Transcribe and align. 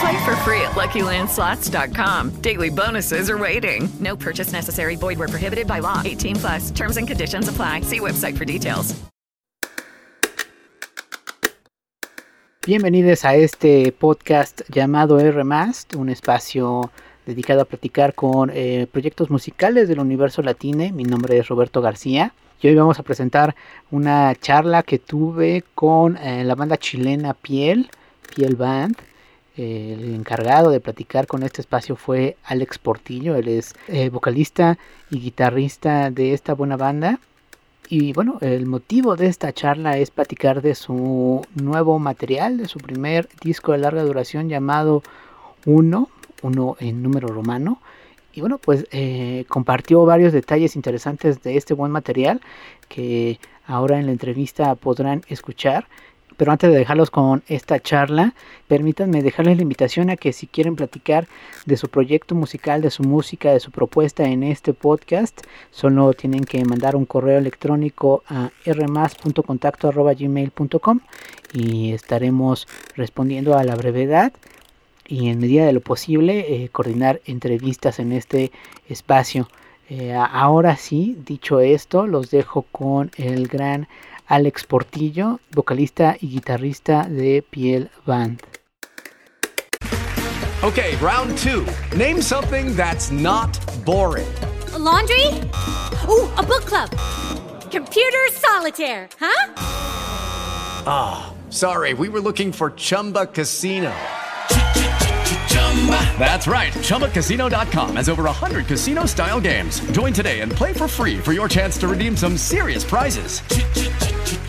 Play 0.00 0.24
for 0.24 0.36
free 0.36 0.60
at 0.62 0.72
LuckyLandSlots.com. 0.72 2.40
Daily 2.40 2.70
bonuses 2.70 3.28
are 3.28 3.38
waiting. 3.38 3.88
No 4.00 4.16
purchase 4.16 4.52
necessary. 4.52 4.96
Void 4.96 5.18
where 5.18 5.28
prohibited 5.28 5.66
by 5.66 5.80
law. 5.80 6.02
18 6.04 6.36
plus. 6.36 6.70
Terms 6.70 6.96
and 6.96 7.06
conditions 7.06 7.48
apply. 7.48 7.82
See 7.82 8.00
website 8.00 8.36
for 8.36 8.44
details. 8.44 8.94
Bienvenidos 12.66 13.26
a 13.26 13.34
este 13.34 13.92
podcast 13.92 14.62
llamado 14.70 15.20
R+, 15.20 15.42
un 15.98 16.08
espacio 16.08 16.90
dedicado 17.26 17.60
a 17.60 17.64
platicar 17.66 18.14
con 18.14 18.50
eh, 18.54 18.86
proyectos 18.90 19.28
musicales 19.28 19.86
del 19.86 20.00
universo 20.00 20.40
latino. 20.40 20.90
Mi 20.94 21.04
nombre 21.04 21.36
es 21.36 21.48
Roberto 21.48 21.82
García 21.82 22.32
y 22.62 22.68
hoy 22.68 22.74
vamos 22.74 22.98
a 22.98 23.02
presentar 23.02 23.54
una 23.90 24.34
charla 24.34 24.82
que 24.82 24.98
tuve 24.98 25.62
con 25.74 26.16
eh, 26.16 26.42
la 26.42 26.54
banda 26.54 26.78
chilena 26.78 27.34
Piel, 27.34 27.90
Piel 28.34 28.56
Band. 28.56 28.96
El 29.56 30.14
encargado 30.14 30.70
de 30.70 30.80
platicar 30.80 31.28
con 31.28 31.44
este 31.44 31.60
espacio 31.60 31.94
fue 31.94 32.36
Alex 32.44 32.78
Portillo, 32.78 33.36
él 33.36 33.48
es 33.48 33.74
eh, 33.86 34.08
vocalista 34.08 34.78
y 35.10 35.20
guitarrista 35.20 36.10
de 36.10 36.34
esta 36.34 36.54
buena 36.54 36.76
banda. 36.76 37.20
Y 37.88 38.12
bueno, 38.14 38.38
el 38.40 38.66
motivo 38.66 39.14
de 39.14 39.26
esta 39.26 39.52
charla 39.52 39.98
es 39.98 40.10
platicar 40.10 40.62
de 40.62 40.74
su 40.74 41.46
nuevo 41.54 41.98
material, 41.98 42.56
de 42.56 42.66
su 42.66 42.78
primer 42.78 43.28
disco 43.42 43.72
de 43.72 43.78
larga 43.78 44.02
duración 44.02 44.48
llamado 44.48 45.02
Uno, 45.66 46.08
uno 46.42 46.76
en 46.80 47.02
número 47.02 47.28
romano. 47.28 47.78
Y 48.32 48.40
bueno, 48.40 48.58
pues 48.58 48.86
eh, 48.90 49.44
compartió 49.48 50.04
varios 50.04 50.32
detalles 50.32 50.74
interesantes 50.74 51.42
de 51.42 51.56
este 51.56 51.74
buen 51.74 51.92
material 51.92 52.40
que 52.88 53.38
ahora 53.66 54.00
en 54.00 54.06
la 54.06 54.12
entrevista 54.12 54.74
podrán 54.74 55.22
escuchar. 55.28 55.86
Pero 56.36 56.52
antes 56.52 56.70
de 56.70 56.76
dejarlos 56.76 57.10
con 57.10 57.42
esta 57.48 57.80
charla, 57.80 58.34
permítanme 58.68 59.22
dejarles 59.22 59.56
la 59.56 59.62
invitación 59.62 60.10
a 60.10 60.16
que 60.16 60.32
si 60.32 60.46
quieren 60.46 60.76
platicar 60.76 61.26
de 61.66 61.76
su 61.76 61.88
proyecto 61.88 62.34
musical, 62.34 62.82
de 62.82 62.90
su 62.90 63.02
música, 63.02 63.52
de 63.52 63.60
su 63.60 63.70
propuesta 63.70 64.24
en 64.24 64.42
este 64.42 64.72
podcast, 64.72 65.42
solo 65.70 66.12
tienen 66.12 66.44
que 66.44 66.64
mandar 66.64 66.96
un 66.96 67.06
correo 67.06 67.38
electrónico 67.38 68.24
a 68.28 68.50
rmas.contacto.gmail.com 68.66 71.00
y 71.52 71.92
estaremos 71.92 72.66
respondiendo 72.96 73.56
a 73.56 73.64
la 73.64 73.76
brevedad 73.76 74.32
y 75.06 75.28
en 75.28 75.38
medida 75.38 75.66
de 75.66 75.72
lo 75.72 75.80
posible 75.80 76.64
eh, 76.64 76.68
coordinar 76.70 77.20
entrevistas 77.26 77.98
en 77.98 78.12
este 78.12 78.52
espacio. 78.88 79.48
Eh, 79.90 80.14
ahora 80.14 80.76
sí, 80.76 81.18
dicho 81.26 81.60
esto, 81.60 82.06
los 82.06 82.30
dejo 82.30 82.62
con 82.72 83.10
el 83.18 83.48
gran 83.48 83.86
Alex 84.26 84.64
Portillo, 84.64 85.40
vocalista 85.50 86.16
y 86.20 86.28
guitarrista 86.28 87.04
de 87.08 87.42
Piel 87.42 87.90
Band. 88.06 88.40
Okay, 90.62 90.96
round 90.96 91.36
two. 91.38 91.66
Name 91.94 92.22
something 92.22 92.74
that's 92.74 93.10
not 93.10 93.52
boring. 93.84 94.26
A 94.72 94.78
laundry? 94.78 95.26
Ooh, 96.08 96.26
a 96.38 96.42
book 96.42 96.64
club. 96.64 96.90
Computer 97.70 98.26
solitaire, 98.32 99.08
huh? 99.20 99.52
Ah, 100.86 101.26
oh, 101.26 101.50
sorry, 101.50 101.92
we 101.92 102.08
were 102.08 102.20
looking 102.20 102.50
for 102.50 102.70
Chumba 102.70 103.26
Casino. 103.26 103.92
That's 106.18 106.46
right. 106.46 106.72
ChumbaCasino.com 106.72 107.96
has 107.96 108.08
over 108.08 108.22
100 108.24 108.66
casino 108.66 109.04
style 109.04 109.40
games. 109.40 109.80
Join 109.90 110.14
today 110.14 110.40
and 110.40 110.50
play 110.50 110.72
for 110.72 110.88
free 110.88 111.18
for 111.18 111.34
your 111.34 111.48
chance 111.48 111.76
to 111.78 111.88
redeem 111.88 112.16
some 112.16 112.38
serious 112.38 112.84
prizes. 112.84 113.42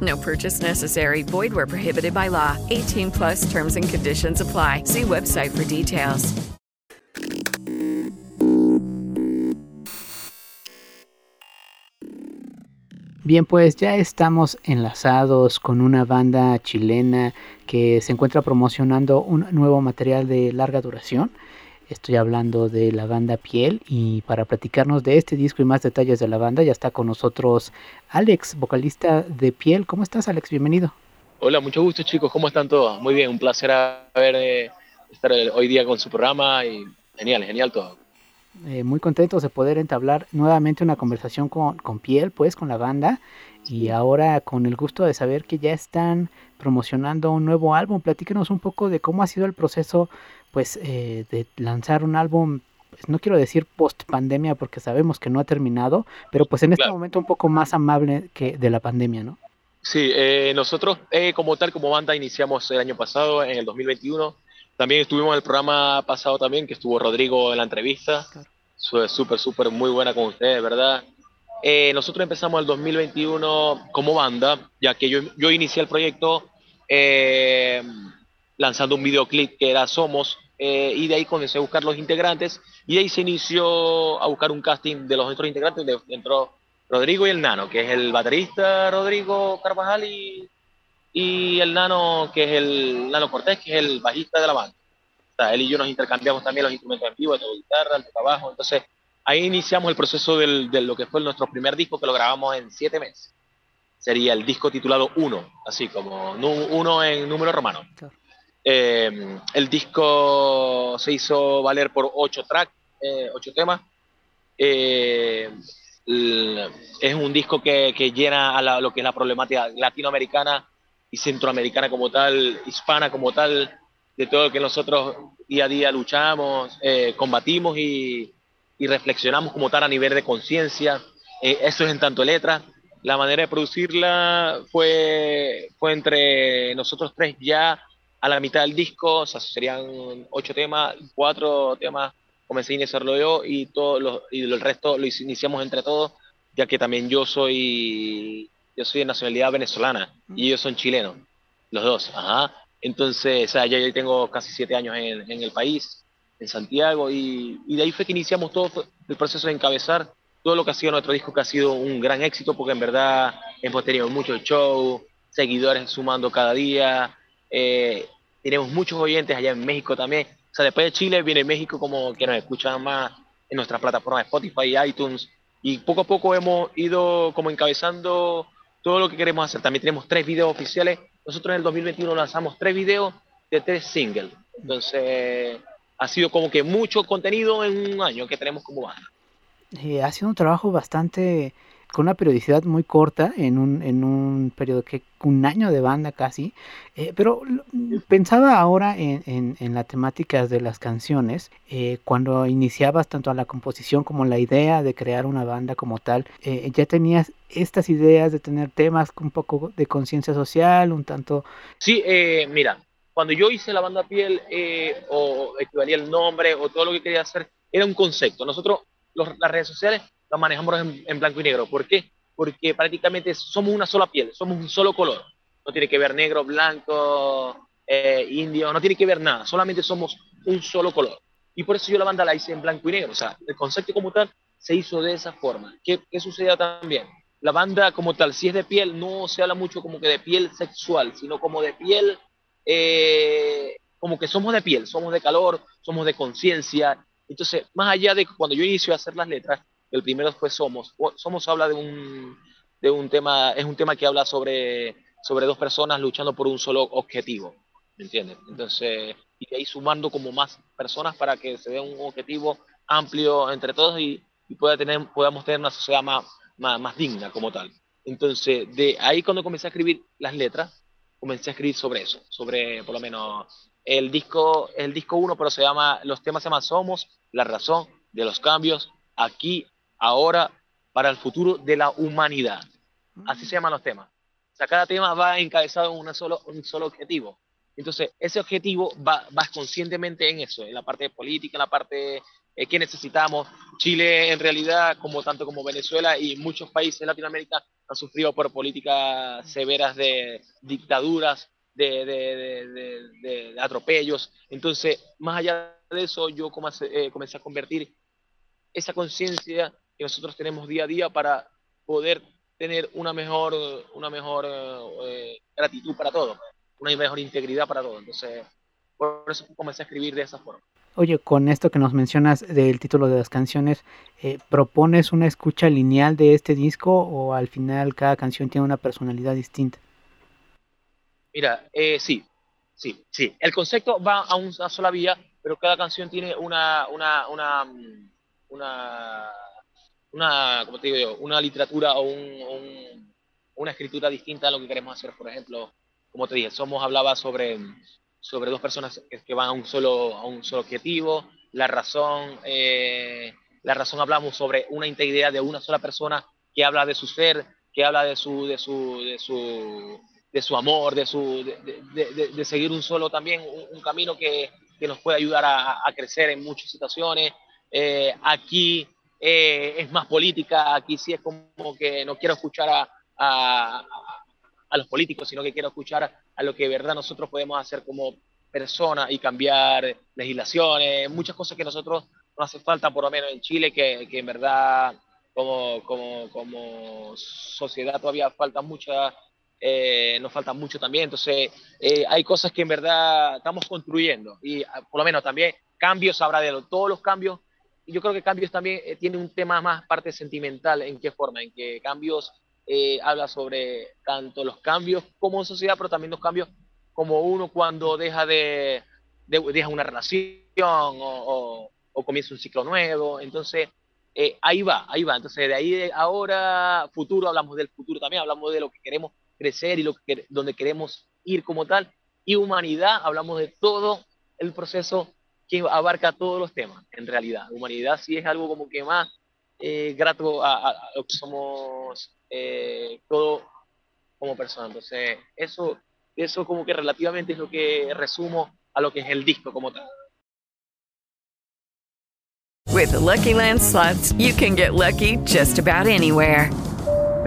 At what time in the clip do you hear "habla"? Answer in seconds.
239.42-239.54, 251.48-251.68, 254.06-254.24, 356.64-356.86, 357.84-358.04, 403.02-403.26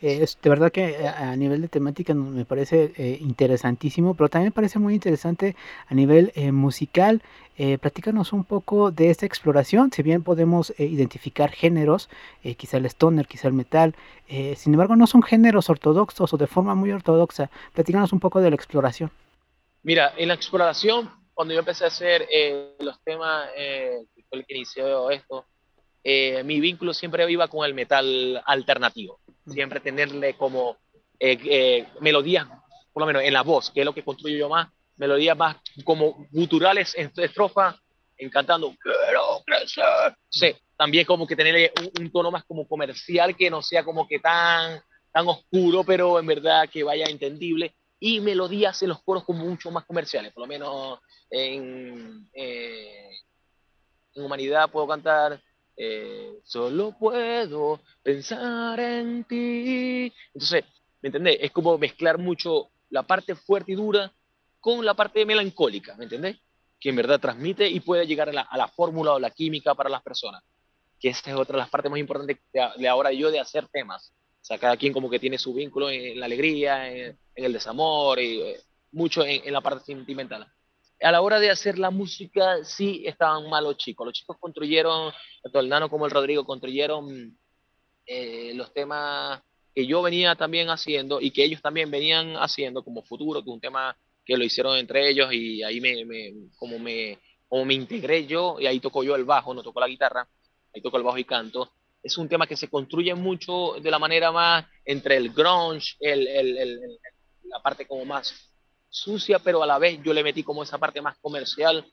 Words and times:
Eh, 0.00 0.24
de 0.42 0.50
verdad 0.50 0.70
que 0.70 0.90
eh, 0.90 1.08
a 1.08 1.34
nivel 1.34 1.60
de 1.60 1.68
temática 1.68 2.14
me 2.14 2.44
parece 2.44 2.92
eh, 2.96 3.18
interesantísimo, 3.20 4.14
pero 4.14 4.28
también 4.28 4.50
me 4.50 4.54
parece 4.54 4.78
muy 4.78 4.94
interesante 4.94 5.56
a 5.88 5.94
nivel 5.94 6.32
musical. 6.52 7.22
platícanos 7.80 8.32
un 8.32 8.44
poco 8.44 8.92
de 8.92 9.10
esta 9.10 9.26
exploración, 9.26 9.90
si 9.92 10.02
bien 10.02 10.22
podemos 10.22 10.72
identificar 10.78 11.50
géneros, 11.50 12.08
quizá 12.56 12.76
el 12.76 12.86
stoner, 12.86 13.26
quizá 13.26 13.48
el 13.48 13.54
metal, 13.54 13.96
sin 14.54 14.74
embargo 14.74 14.94
no 14.94 15.08
son 15.08 15.22
géneros 15.24 15.68
ortodoxos 15.68 16.32
o 16.32 16.36
de 16.36 16.46
forma 16.46 16.76
muy 16.76 16.92
ortodoxa. 16.92 17.50
Platícanos 17.74 18.12
un 18.12 18.20
poco 18.20 18.40
de 18.40 18.50
la 18.50 18.56
exploración. 18.56 19.10
Mira, 19.82 20.14
en 20.16 20.28
la 20.28 20.34
exploración, 20.34 21.10
cuando 21.34 21.52
yo 21.52 21.60
empecé 21.60 21.84
a 21.84 21.88
hacer 21.88 22.28
los 22.78 23.00
temas, 23.02 23.48
que 23.56 24.22
fue 24.28 24.38
el 24.38 24.46
que 24.46 24.54
inició 24.54 25.10
esto, 25.10 25.44
mi 26.04 26.60
vínculo 26.60 26.94
siempre 26.94 27.28
iba 27.28 27.48
con 27.48 27.66
el 27.66 27.74
metal 27.74 28.40
alternativo 28.46 29.18
siempre 29.48 29.80
tenerle 29.80 30.34
como 30.34 30.76
eh, 31.18 31.38
eh, 31.44 31.88
melodías, 32.00 32.46
por 32.92 33.02
lo 33.02 33.06
menos 33.06 33.22
en 33.22 33.32
la 33.32 33.42
voz, 33.42 33.70
que 33.70 33.80
es 33.80 33.86
lo 33.86 33.94
que 33.94 34.04
construyo 34.04 34.36
yo 34.36 34.48
más, 34.48 34.68
melodías 34.96 35.36
más 35.36 35.56
como 35.84 36.26
guturales 36.30 36.94
en 36.96 37.10
estrofa, 37.16 37.76
encantando, 38.16 38.74
quiero 38.80 39.42
crecer. 39.44 40.16
Sí, 40.28 40.54
también 40.76 41.06
como 41.06 41.26
que 41.26 41.36
tenerle 41.36 41.72
un, 41.98 42.10
tono 42.10 42.30
más 42.30 42.44
como 42.44 42.66
comercial, 42.66 43.36
que 43.36 43.50
no 43.50 43.62
sea 43.62 43.84
como 43.84 44.06
que 44.06 44.18
tan, 44.18 44.80
tan 45.12 45.26
oscuro, 45.28 45.84
pero 45.84 46.18
en 46.18 46.26
verdad 46.26 46.68
que 46.70 46.84
vaya 46.84 47.06
entendible. 47.06 47.74
Y 48.00 48.20
melodías 48.20 48.80
en 48.82 48.90
los 48.90 49.02
coros 49.02 49.24
como 49.24 49.44
mucho 49.44 49.72
más 49.72 49.84
comerciales, 49.84 50.32
por 50.32 50.42
lo 50.42 50.46
menos 50.46 51.00
en, 51.30 52.28
eh, 52.32 53.10
en 54.14 54.24
Humanidad 54.24 54.70
puedo 54.70 54.86
cantar 54.86 55.40
eh, 55.80 56.40
solo 56.42 56.92
puedo 56.98 57.80
pensar 58.02 58.80
en 58.80 59.22
ti. 59.22 60.12
Entonces, 60.34 60.64
¿me 61.00 61.06
entendés? 61.06 61.38
Es 61.40 61.52
como 61.52 61.78
mezclar 61.78 62.18
mucho 62.18 62.70
la 62.90 63.04
parte 63.04 63.36
fuerte 63.36 63.72
y 63.72 63.74
dura 63.76 64.12
con 64.58 64.84
la 64.84 64.94
parte 64.94 65.24
melancólica, 65.24 65.94
¿me 65.96 66.04
entendés? 66.04 66.36
Que 66.80 66.88
en 66.88 66.96
verdad 66.96 67.20
transmite 67.20 67.68
y 67.68 67.78
puede 67.78 68.08
llegar 68.08 68.28
a 68.28 68.56
la, 68.56 68.68
fórmula 68.68 69.12
o 69.12 69.20
la 69.20 69.30
química 69.30 69.76
para 69.76 69.88
las 69.88 70.02
personas. 70.02 70.42
Que 70.98 71.10
esa 71.10 71.30
es 71.30 71.36
otra 71.36 71.54
de 71.54 71.60
las 71.60 71.70
partes 71.70 71.92
más 71.92 72.00
importantes 72.00 72.38
de, 72.52 72.88
ahora 72.88 73.12
yo 73.12 73.30
de 73.30 73.38
hacer 73.38 73.68
temas. 73.68 74.12
O 74.42 74.44
sea, 74.44 74.58
cada 74.58 74.76
quien 74.76 74.92
como 74.92 75.08
que 75.08 75.20
tiene 75.20 75.38
su 75.38 75.54
vínculo 75.54 75.90
en 75.90 76.18
la 76.18 76.26
alegría, 76.26 76.92
en, 76.92 77.16
el 77.36 77.52
desamor, 77.52 78.18
y 78.18 78.40
eh, 78.40 78.60
mucho 78.90 79.24
en, 79.24 79.46
en 79.46 79.52
la 79.52 79.60
parte 79.60 79.84
sentimental 79.84 80.52
a 81.00 81.12
la 81.12 81.20
hora 81.20 81.38
de 81.38 81.50
hacer 81.50 81.78
la 81.78 81.90
música 81.90 82.64
sí 82.64 83.02
estaban 83.06 83.48
mal 83.48 83.64
los 83.64 83.76
chicos. 83.76 84.06
Los 84.06 84.14
chicos 84.14 84.36
construyeron, 84.38 85.12
tanto 85.42 85.60
el 85.60 85.68
Nano 85.68 85.88
como 85.88 86.06
el 86.06 86.10
Rodrigo 86.10 86.44
construyeron 86.44 87.38
eh, 88.06 88.52
los 88.54 88.72
temas 88.72 89.42
que 89.74 89.86
yo 89.86 90.02
venía 90.02 90.34
también 90.34 90.70
haciendo 90.70 91.20
y 91.20 91.30
que 91.30 91.44
ellos 91.44 91.62
también 91.62 91.90
venían 91.90 92.36
haciendo 92.36 92.82
como 92.82 93.02
futuro, 93.02 93.42
que 93.42 93.50
es 93.50 93.54
un 93.54 93.60
tema 93.60 93.96
que 94.24 94.36
lo 94.36 94.44
hicieron 94.44 94.76
entre 94.76 95.08
ellos 95.08 95.32
y 95.32 95.62
ahí 95.62 95.80
me, 95.80 96.34
como 96.56 96.78
me 96.78 97.18
como 97.48 97.64
me 97.64 97.74
integré 97.74 98.26
yo 98.26 98.56
y 98.60 98.66
ahí 98.66 98.78
tocó 98.78 99.02
yo 99.02 99.16
el 99.16 99.24
bajo, 99.24 99.54
no 99.54 99.62
tocó 99.62 99.80
la 99.80 99.88
guitarra, 99.88 100.28
ahí 100.74 100.82
tocó 100.82 100.98
el 100.98 101.02
bajo 101.02 101.18
y 101.18 101.24
canto. 101.24 101.72
Es 102.02 102.18
un 102.18 102.28
tema 102.28 102.46
que 102.46 102.56
se 102.56 102.68
construye 102.68 103.14
mucho 103.14 103.76
de 103.80 103.90
la 103.90 103.98
manera 103.98 104.30
más 104.30 104.66
entre 104.84 105.16
el 105.16 105.30
grunge, 105.30 105.96
la 106.00 107.62
parte 107.62 107.86
como 107.86 108.04
más 108.04 108.52
sucia, 108.88 109.38
pero 109.38 109.62
a 109.62 109.66
la 109.66 109.78
vez 109.78 110.00
yo 110.02 110.12
le 110.12 110.22
metí 110.22 110.42
como 110.42 110.62
esa 110.62 110.78
parte 110.78 111.00
más 111.00 111.16
comercial 111.18 111.84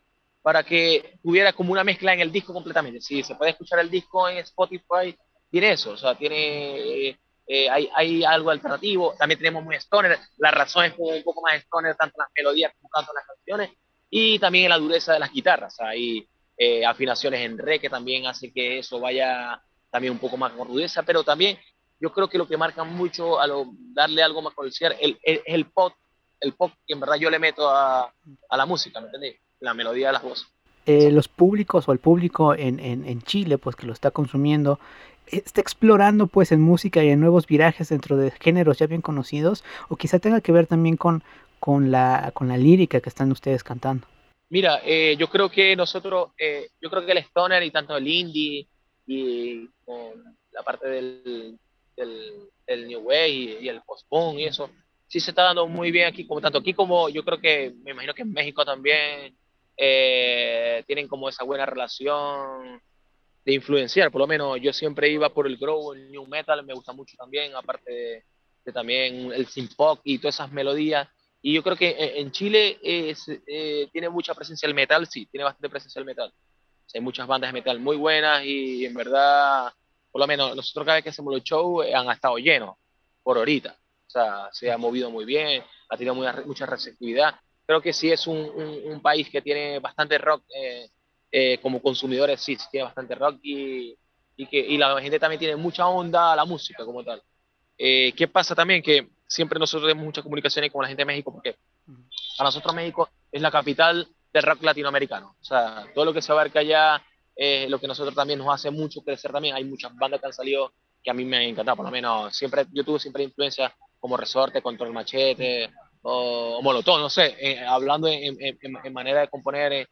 para 0.41 0.63
que 0.63 1.17
tuviera 1.23 1.53
como 1.53 1.71
una 1.71 1.83
mezcla 1.83 2.13
en 2.13 2.19
el 2.19 2.31
disco 2.31 2.53
completamente. 2.53 3.01
Si 3.01 3.23
se 3.23 3.35
puede 3.35 3.51
escuchar 3.51 3.79
el 3.79 3.89
disco 3.89 4.29
en 4.29 4.37
Spotify, 4.37 5.17
tiene 5.49 5.71
eso, 5.71 5.91
o 5.91 5.97
sea, 5.97 6.15
tiene, 6.15 7.07
eh, 7.07 7.17
eh, 7.47 7.69
hay, 7.69 7.89
hay, 7.95 8.23
algo 8.23 8.51
alternativo, 8.51 9.15
también 9.17 9.39
tenemos 9.39 9.63
muy 9.63 9.75
stoner, 9.77 10.19
la 10.37 10.51
razón 10.51 10.85
es 10.85 10.93
como 10.93 11.09
un 11.09 11.23
poco 11.23 11.41
más 11.41 11.55
stoner, 11.61 11.95
tanto 11.95 12.17
las 12.19 12.27
melodías 12.35 12.73
como 12.77 12.89
tanto 12.93 13.11
las 13.13 13.25
canciones, 13.25 13.71
y 14.09 14.37
también 14.37 14.65
en 14.65 14.69
la 14.69 14.77
dureza 14.77 15.13
de 15.13 15.19
las 15.19 15.31
guitarras, 15.31 15.79
hay 15.79 16.27
eh, 16.57 16.85
afinaciones 16.85 17.41
en 17.41 17.57
re 17.57 17.79
que 17.79 17.89
también 17.89 18.27
hace 18.27 18.51
que 18.51 18.79
eso 18.79 18.99
vaya 18.99 19.61
también 19.89 20.13
un 20.13 20.19
poco 20.19 20.37
más 20.37 20.51
con 20.53 20.67
rudeza, 20.67 21.03
pero 21.03 21.23
también 21.23 21.57
yo 21.99 22.11
creo 22.11 22.27
que 22.27 22.37
lo 22.37 22.47
que 22.47 22.57
marca 22.57 22.83
mucho 22.83 23.39
a 23.39 23.47
lo, 23.47 23.65
darle 23.93 24.21
algo 24.21 24.41
más 24.41 24.53
comercial 24.53 24.95
es 24.99 25.15
el, 25.23 25.41
el 25.45 25.71
pop 25.71 25.93
el 26.39 26.53
pop 26.53 26.71
que 26.87 26.93
en 26.93 26.99
verdad 26.99 27.15
yo 27.15 27.29
le 27.29 27.39
meto 27.39 27.69
a, 27.69 28.11
la 28.51 28.65
música, 28.65 28.99
¿me 28.99 29.07
entendés? 29.07 29.35
La 29.59 29.73
melodía 29.73 30.07
de 30.07 30.13
las 30.13 30.23
voces. 30.23 30.47
Eh, 30.85 31.09
los 31.11 31.27
públicos 31.27 31.87
o 31.87 31.91
el 31.91 31.99
público 31.99 32.53
en, 32.53 32.79
en, 32.79 33.21
Chile, 33.23 33.57
pues 33.57 33.75
que 33.75 33.87
lo 33.87 33.93
está 33.93 34.11
consumiendo, 34.11 34.79
está 35.27 35.59
explorando 35.59 36.27
pues 36.27 36.51
en 36.51 36.61
música 36.61 37.03
y 37.03 37.09
en 37.09 37.19
nuevos 37.19 37.47
virajes 37.47 37.89
dentro 37.89 38.17
de 38.17 38.31
géneros 38.31 38.77
ya 38.77 38.85
bien 38.85 39.01
conocidos, 39.01 39.63
o 39.89 39.95
quizá 39.95 40.19
tenga 40.19 40.41
que 40.41 40.51
ver 40.51 40.67
también 40.67 40.97
con, 40.97 41.23
con, 41.59 41.89
la, 41.89 42.31
con 42.35 42.47
la 42.47 42.57
lírica 42.57 43.01
que 43.01 43.09
están 43.09 43.31
ustedes 43.31 43.63
cantando. 43.63 44.07
Mira, 44.49 44.81
eh, 44.85 45.15
yo 45.17 45.27
creo 45.27 45.49
que 45.49 45.75
nosotros, 45.75 46.29
eh, 46.37 46.69
yo 46.79 46.89
creo 46.91 47.03
que 47.03 47.13
el 47.13 47.17
stoner 47.19 47.63
y 47.63 47.71
tanto 47.71 47.97
el 47.97 48.07
indie 48.07 48.67
y 49.07 49.67
la 50.51 50.63
parte 50.63 50.87
del, 50.87 51.57
del, 51.95 52.87
new 52.87 52.99
wave 53.01 53.29
y, 53.29 53.57
y 53.61 53.69
el 53.69 53.81
post-punk 53.81 54.37
y 54.39 54.45
eso, 54.45 54.69
sí 55.15 55.21
se 55.21 55.31
está 55.31 55.43
dando 55.43 55.65
muy 55.65 55.91
bien 55.91 56.07
aquí, 56.07 56.27
como 56.27 56.41
tanto 56.41 56.57
aquí 56.57 56.73
como 56.73 57.07
yo 57.07 57.23
creo 57.23 57.39
que, 57.39 57.73
me 57.83 57.91
imagino 57.91 58.13
que 58.13 58.23
en 58.23 58.33
México 58.33 58.65
también 58.65 59.33
eh, 59.77 60.83
tienen 60.87 61.07
como 61.07 61.29
esa 61.29 61.45
buena 61.45 61.65
relación 61.65 62.81
de 63.45 63.53
influenciar, 63.53 64.11
por 64.11 64.19
lo 64.19 64.27
menos 64.27 64.59
yo 64.61 64.73
siempre 64.73 65.09
iba 65.09 65.29
por 65.29 65.47
el 65.47 65.55
grow, 65.55 65.93
el 65.93 66.11
new 66.11 66.27
metal, 66.27 66.65
me 66.65 66.73
gusta 66.73 66.91
mucho 66.91 67.15
también, 67.15 67.55
aparte 67.55 68.25
de, 68.65 68.73
también 68.73 69.31
el 69.31 69.47
synth 69.47 69.75
pop 69.77 70.01
y 70.03 70.17
todas 70.17 70.35
esas 70.35 70.51
melodías. 70.51 71.07
Y 71.41 71.53
yo 71.53 71.63
creo 71.63 71.77
que 71.77 71.95
en 71.97 72.31
Chile 72.31 72.77
eh, 72.83 73.87
tiene 73.93 74.09
mucha 74.09 74.33
presencia 74.33 74.67
el 74.67 74.73
metal, 74.73 75.07
sí, 75.07 75.27
tiene 75.27 75.45
bastante 75.45 75.69
presencia 75.69 75.99
el 75.99 76.05
metal. 76.05 76.33
hay 76.93 76.99
muchas 76.99 77.25
bandas 77.25 77.51
de 77.51 77.53
metal 77.53 77.79
muy 77.79 77.95
buenas 77.95 78.43
y 78.43 78.83
en 78.83 78.93
verdad, 78.93 79.71
por 80.11 80.19
lo 80.19 80.27
menos 80.27 80.57
nosotros 80.57 80.85
cada 80.85 80.95
vez 80.95 81.03
que 81.05 81.11
hacemos 81.11 81.33
los 81.33 81.43
shows 81.43 81.85
han 81.93 82.09
estado 82.09 82.37
llenos 82.37 82.75
por 83.23 83.37
ahorita 83.37 83.77
se 84.51 84.71
ha 84.71 84.77
movido 84.77 85.09
muy 85.11 85.25
bien, 85.25 85.63
ha 85.89 85.97
tenido 85.97 86.15
mucha 86.15 86.65
receptividad. 86.65 87.35
Creo 87.65 87.81
que 87.81 87.93
sí 87.93 88.11
es 88.11 88.27
un, 88.27 88.99
país 89.01 89.29
que 89.29 89.41
tiene 89.41 89.79
bastante 89.79 90.17
rock, 90.17 90.43
eh, 90.55 90.89
eh, 91.31 91.57
como 91.61 91.81
consumidores 91.81 92.41
sí, 92.41 92.57
tiene 92.71 92.85
bastante 92.85 93.15
rock 93.15 93.39
y, 93.43 93.97
que, 94.49 94.59
y 94.59 94.77
la 94.77 94.99
gente 95.01 95.19
también 95.19 95.39
tiene 95.39 95.55
mucha 95.55 95.87
onda 95.87 96.33
a 96.33 96.35
la 96.35 96.45
música 96.45 96.85
como 96.85 97.03
tal. 97.03 97.21
Eh, 97.77 98.13
¿Qué 98.13 98.27
pasa 98.27 98.55
también? 98.55 98.81
Que 98.81 99.09
siempre 99.27 99.59
nosotros 99.59 99.87
tenemos 99.87 100.05
muchas 100.05 100.23
comunicaciones 100.23 100.71
con 100.71 100.81
la 100.81 100.87
gente 100.87 101.01
de 101.01 101.05
México 101.05 101.33
porque 101.33 101.57
para 102.37 102.47
nosotros 102.47 102.73
México 102.73 103.09
es 103.31 103.41
la 103.41 103.51
capital 103.51 104.07
del 104.31 104.43
rock 104.43 104.63
latinoamericano. 104.63 105.35
O 105.39 105.43
sea, 105.43 105.85
todo 105.93 106.05
lo 106.05 106.13
que 106.13 106.21
se 106.21 106.31
abarca 106.31 106.59
allá 106.59 107.03
es 107.35 107.69
lo 107.69 107.79
que 107.79 107.87
nosotros 107.87 108.15
también 108.15 108.39
nos 108.39 108.53
hace 108.53 108.71
mucho 108.71 109.01
crecer 109.01 109.31
también. 109.31 109.55
Hay 109.55 109.65
muchas 109.65 109.93
bandas 109.95 110.19
que 110.19 110.27
han 110.27 110.33
salido 110.33 110.73
que 111.03 111.11
a 111.11 111.13
mí 111.13 111.23
me 111.23 111.37
han 111.37 111.43
encantado, 111.43 111.77
por 111.77 111.85
lo 111.85 111.91
menos 111.91 112.35
siempre, 112.35 112.65
yo 112.71 112.83
tuve 112.83 112.99
siempre 112.99 113.23
influencia 113.23 113.73
como 114.05 114.17
Resorte, 114.17 114.61
Control 114.61 114.93
Machete 114.93 115.71
o, 116.03 116.61
Molotov, 116.61 116.99
no 116.99 117.09
sé, 117.09 117.35
eh, 117.39 117.65
hablando 117.65 118.07
en, 118.07 118.37
en, 118.39 118.93
manera 118.93 119.21
de 119.21 119.29
componer 119.29 119.73
eh, 119.73 119.87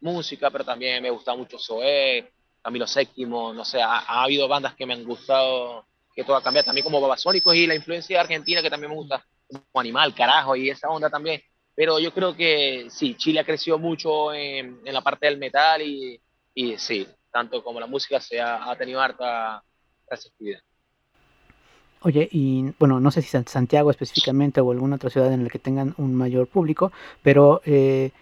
música, 0.00 0.48
pero 0.50 0.64
también 0.64 1.02
me 1.02 1.10
gusta 1.10 1.36
mucho 1.36 1.58
Zoé, 1.58 2.32
Camilo 2.62 2.86
VII, 2.86 3.26
no 3.26 3.66
sé, 3.66 3.82
ha, 3.82 3.98
ha, 3.98 4.22
habido 4.22 4.48
bandas 4.48 4.74
que 4.74 4.86
me 4.86 4.94
han 4.94 5.04
gustado, 5.04 5.84
que 6.14 6.24
todo 6.24 6.36
ha 6.36 6.42
cambiado, 6.42 6.64
también 6.64 6.82
como 6.82 6.98
Babasónicos 6.98 7.54
y 7.54 7.66
la 7.66 7.74
influencia 7.74 8.22
argentina 8.22 8.62
que 8.62 8.70
también 8.70 8.90
me 8.90 8.96
gusta, 8.96 9.22
como 9.46 9.62
Animal, 9.74 10.14
Carajo 10.14 10.56
y 10.56 10.70
esa 10.70 10.88
onda 10.88 11.10
también, 11.10 11.42
pero 11.74 11.98
yo 11.98 12.10
creo 12.14 12.34
que 12.34 12.86
sí, 12.88 13.16
Chile 13.18 13.40
ha 13.40 13.44
crecido 13.44 13.78
mucho 13.78 14.32
en, 14.32 14.80
en 14.82 14.94
la 14.94 15.02
parte 15.02 15.26
del 15.26 15.36
metal 15.36 15.82
y, 15.82 16.18
y 16.54 16.78
sí, 16.78 17.06
tanto 17.30 17.62
como 17.62 17.80
la 17.80 17.86
música 17.86 18.18
se 18.18 18.40
ha, 18.40 18.70
ha 18.70 18.74
tenido 18.76 18.98
harta 18.98 19.62
receptividad. 20.08 20.62
Oye, 22.02 22.28
y 22.30 22.72
bueno, 22.78 23.00
no 23.00 23.10
sé 23.10 23.22
si 23.22 23.28
Santiago 23.28 23.90
específicamente 23.90 24.60
o 24.60 24.70
alguna 24.70 24.96
otra 24.96 25.10
ciudad 25.10 25.32
en 25.32 25.44
la 25.44 25.50
que 25.50 25.58
tengan 25.58 25.94
un 25.98 26.14
mayor 26.14 26.46
público, 26.46 26.92
pero 27.22 27.60
eh, 27.64 28.12